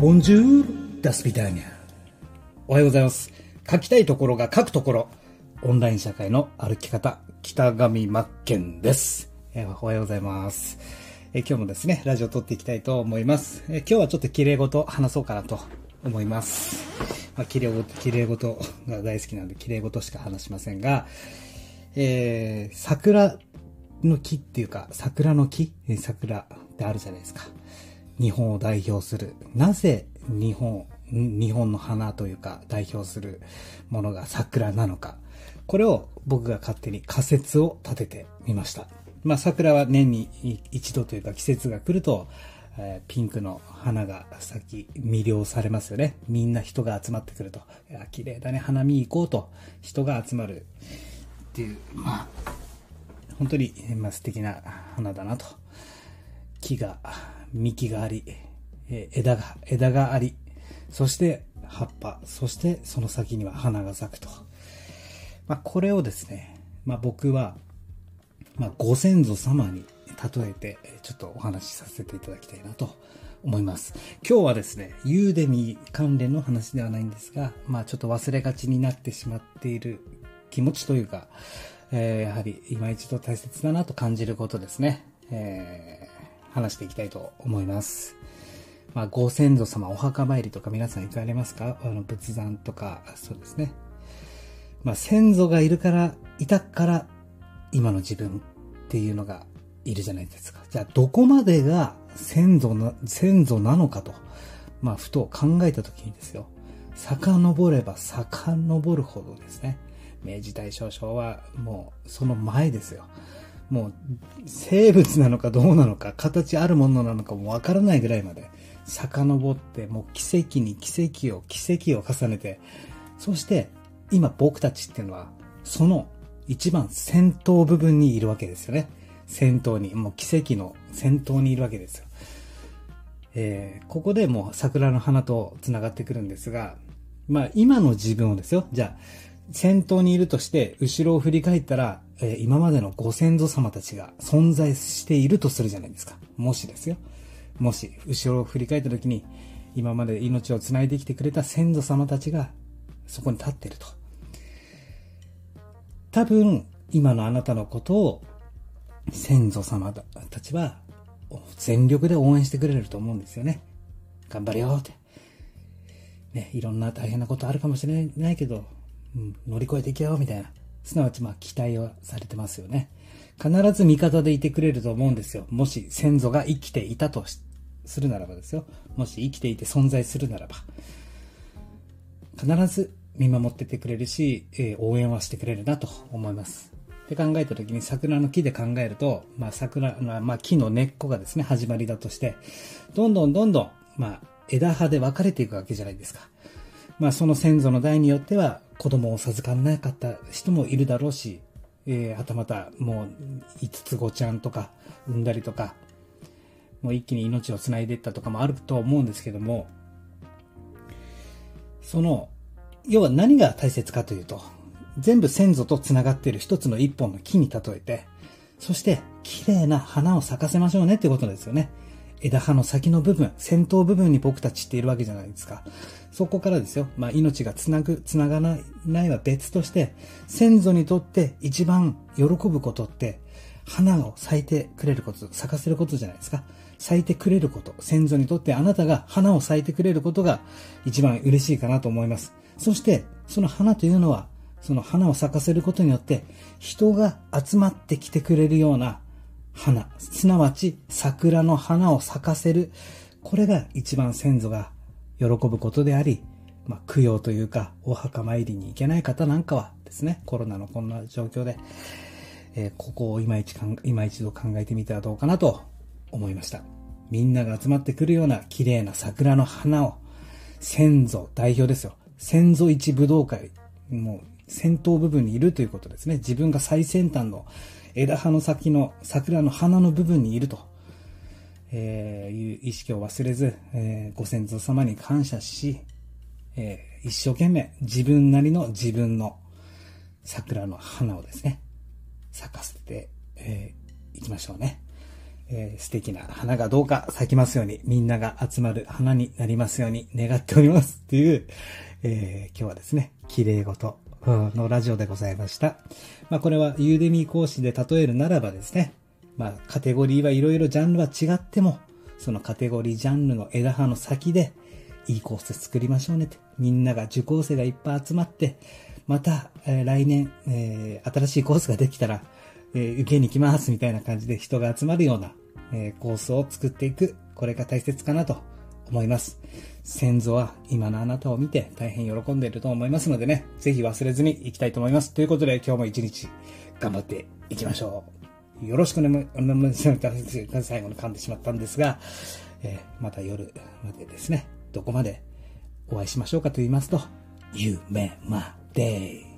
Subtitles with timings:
[0.00, 1.64] ボンジュール、ダスピターニャ。
[2.66, 3.30] おはようございます。
[3.70, 5.08] 書きたいところが書くところ。
[5.60, 9.30] オンライン社会の歩き方、北上真剣です。
[9.52, 10.78] えーおはようございます。
[11.34, 13.62] え今日もですね、ラジオ撮っていきたいと思います。
[13.68, 15.60] え今日はちょっと綺麗事話そうかなと
[16.02, 16.82] 思います。
[17.36, 18.58] まあ、綺麗事、綺麗事
[18.88, 21.06] が大好きなんで、綺麗事しか話しませんが、
[21.94, 23.36] えー、桜
[24.02, 25.74] の木っていうか、桜の木？
[25.98, 26.46] 桜っ
[26.78, 27.42] てあるじゃないですか。
[28.20, 29.34] 日本を代表する。
[29.54, 33.40] なぜ日本、日本の花というか代表する
[33.88, 35.16] ものが桜なのか。
[35.66, 38.86] これを僕が勝手に仮説を立ててみました。
[39.24, 40.28] まあ桜は年に
[40.70, 42.28] 一度というか季節が来ると、
[42.78, 46.16] えピンクの花が咲き魅了されますよね。
[46.28, 47.60] みんな人が集まってくると。
[47.90, 50.66] いや、綺麗だね、花見行こうと人が集まる
[51.50, 52.28] っていう、まあ、
[53.38, 54.62] 本当に、まあ、素敵な
[54.94, 55.46] 花だなと。
[56.60, 56.98] 木が、
[57.52, 58.24] 幹があり、
[58.88, 60.34] え枝が、枝があり、
[60.90, 64.28] そして葉っぱ、そしてその先には花が咲くと。
[65.46, 67.56] まあ、これをですね、まあ、僕は、
[68.56, 69.84] まあ、ご先祖様に
[70.34, 72.96] 例えて、ちょっとお話しさせていただきたいなと
[73.42, 73.94] 思います。
[74.28, 80.00] 今日はですね、ユーデミ関連の話ではないんですが、まあ、ちょっと忘れがちになってしまっている
[80.50, 81.28] 気持ちというか、
[81.92, 85.04] えーやはり今一度大切だなと感じることですね。
[85.30, 85.99] えー
[86.50, 88.16] 話していきたいと思います。
[88.94, 91.78] まあ、ご先祖様、お墓参りとか皆さん行かれますか？
[91.82, 93.72] あの、仏壇とか、そうですね。
[94.82, 97.06] まあ、先祖がいるから、いたから、
[97.70, 99.46] 今の自分っていうのが
[99.84, 100.60] いるじゃないですか。
[100.70, 104.12] じゃあ、どこまでが先祖な、先祖なのかと、
[104.82, 106.46] まあ、ふと考えたときにですよ。
[106.96, 109.78] 遡れば遡るほどですね。
[110.24, 113.04] 明治大正昭和、もう、その前ですよ。
[113.70, 113.92] もう、
[114.46, 118.50] 生物なのかどうなのか、形あるものなのかもわからないぐらいまで、
[118.84, 122.60] 遡って、もう奇跡に奇跡を、奇跡を重ねて、
[123.18, 123.68] そして、
[124.10, 125.30] 今僕たちっていうのは、
[125.62, 126.08] その
[126.48, 128.88] 一番先頭部分にいるわけですよね。
[129.26, 132.06] 先頭に、もう奇跡の先頭にいるわけですよ。
[133.34, 136.76] えーここでもう桜の花と繋がってくるんですが、
[137.28, 138.66] まあ今の自分をですよ。
[138.72, 139.00] じゃあ、
[139.52, 146.16] 先頭にいるとして、後ろを振り返ったら、えー今までのご先祖様たちが存在しているとするじゃないですか。
[146.36, 146.96] もしですよ。
[147.58, 149.24] もし、後ろを振り返った時に、
[149.74, 152.50] 今まで命を繋いできてくれた先祖様たちが、
[153.06, 153.86] そこに立ってると。
[156.10, 158.22] 多分、今のあなたのことを、
[159.12, 160.78] 先祖様たちは、
[161.56, 163.60] 全力で応援してくれると思うんですよね。
[164.28, 164.92] 頑張れよって。
[166.32, 168.64] ね、いろんな大変なことあるかもしれないけど、
[169.16, 170.50] うん、乗り越えていけよ、みたいな。
[170.84, 172.90] すなわち、まあ、期待はされてますよね。
[173.40, 175.46] 必ず味方でいてくれると思うんですよ。
[175.50, 177.24] もし先祖が生きていたと
[177.86, 178.66] するならばですよ。
[178.96, 180.56] もし生きていて存在するならば。
[182.38, 186.70] 必ず見守っててくれるし、えー応援はしてくれるなと思います。
[187.06, 192.36] って考えた時に桜の木で考えると、まあ桜、まあまあ木の根っこがですね、始まりだとして、
[192.94, 196.28] どんどんどんどん、まあ枝葉で分かれていくわけじゃないですか。
[196.98, 201.42] まあその先祖の代によっては子供を授かんなかった人もいるだろうし、
[201.86, 203.08] えー、はたまたもう
[203.60, 204.70] 五つ子ちゃんとか
[205.06, 205.74] 産んだりとか、
[206.80, 209.66] もう一気に命をつないでいったとかもあると思うんですけども、
[211.82, 212.30] その、
[212.88, 214.40] 要は何が大切かというと、
[214.98, 218.06] 全部先祖と繋がっている一つの一本の木に例えて、
[218.58, 221.68] そして綺麗な花を咲かせましょうねってことですよね。
[222.20, 225.62] 枝葉の先の部分、先頭部分に僕たちっているわけじゃないですか。
[226.12, 226.88] そこからですよ。
[226.96, 229.94] まあ、命がつなぐ、つながないないは別として、
[230.26, 233.20] 先祖にとって一番喜ぶことって、
[233.64, 236.42] 花を咲いてくれること、咲かせることじゃないですか。
[236.78, 240.40] 咲いてくれること、先祖にとってあなたが花を咲いてくれることが
[240.84, 242.32] 一番嬉しいかなと思います。
[242.58, 244.28] そして、その花というのは、
[244.60, 246.24] その花を咲かせることによって、
[246.58, 249.00] 人が集まってきてくれるような
[249.60, 252.72] 花、すなわち桜の花を咲かせる。
[253.22, 254.72] これが一番先祖が
[255.18, 256.24] 喜ぶことであり、
[256.66, 261.58] まあ、供養というか、お墓参りに行けない方なんかはですね、コロナのこんな状況で、
[262.54, 263.54] えーここを今一
[263.84, 265.60] 今一度考えてみてはどうかなと
[266.10, 266.62] 思いました。
[267.10, 269.96] みんなが集まってくるような綺麗な桜の花を、
[270.58, 271.96] 先祖代表ですよ。
[272.16, 273.50] 先祖一武道会、
[273.90, 276.16] もう先頭部分にいるということですね。
[276.16, 277.44] 自分が最先端の
[277.94, 280.58] 枝葉の先の桜の花の部分にいると、
[281.72, 285.80] えーいう意識を忘れず、えーご先祖様に感謝し、
[286.56, 289.38] えー一生懸命自分なりの自分の
[290.24, 291.60] 桜の花をですね、
[292.32, 294.82] 咲かせて、えーいきましょうね。
[295.52, 301.02] えー、素敵な花がどうか咲きますように、みんなが集まる花になりますように願っております。
[301.04, 301.46] っていう、
[302.02, 303.99] えー、今日はですね、綺麗事。
[304.26, 305.76] のラジオでございました。
[306.28, 308.92] まあこれはユーデミー講師で例えるならばですね、
[309.36, 311.78] まあカテゴリーはいろいろジャンルは違っても、
[312.18, 314.52] そのカテゴリージャンルの枝葉の先で、
[315.06, 316.36] いいコース作りましょうねって。
[316.58, 318.58] みんなが受講生がいっぱい集まって、
[319.06, 322.22] また、えー、来年、えー、新しいコースができたら、
[322.74, 325.32] えー、受けに行きますみたいな感じで人が集まるような、
[325.72, 327.16] えコースを作っていく。
[327.34, 328.49] これが大切かなと
[328.90, 329.40] 思います。
[329.84, 335.14] 先祖は今のあなたを見て大変喜んでいると思いますのでね、ぜひ忘れずに行きたいと思います。
[335.14, 336.28] ということで今日も一日
[336.78, 338.04] 頑張っていきましょ
[338.62, 338.66] う。
[338.66, 340.62] よろしくお願いします。
[340.62, 341.98] 最後に噛んでしまったんですが、
[342.62, 345.22] えー、また夜までですね、どこまで
[345.88, 347.00] お会いしましょうかと言いますと、
[347.54, 349.29] 夢まで。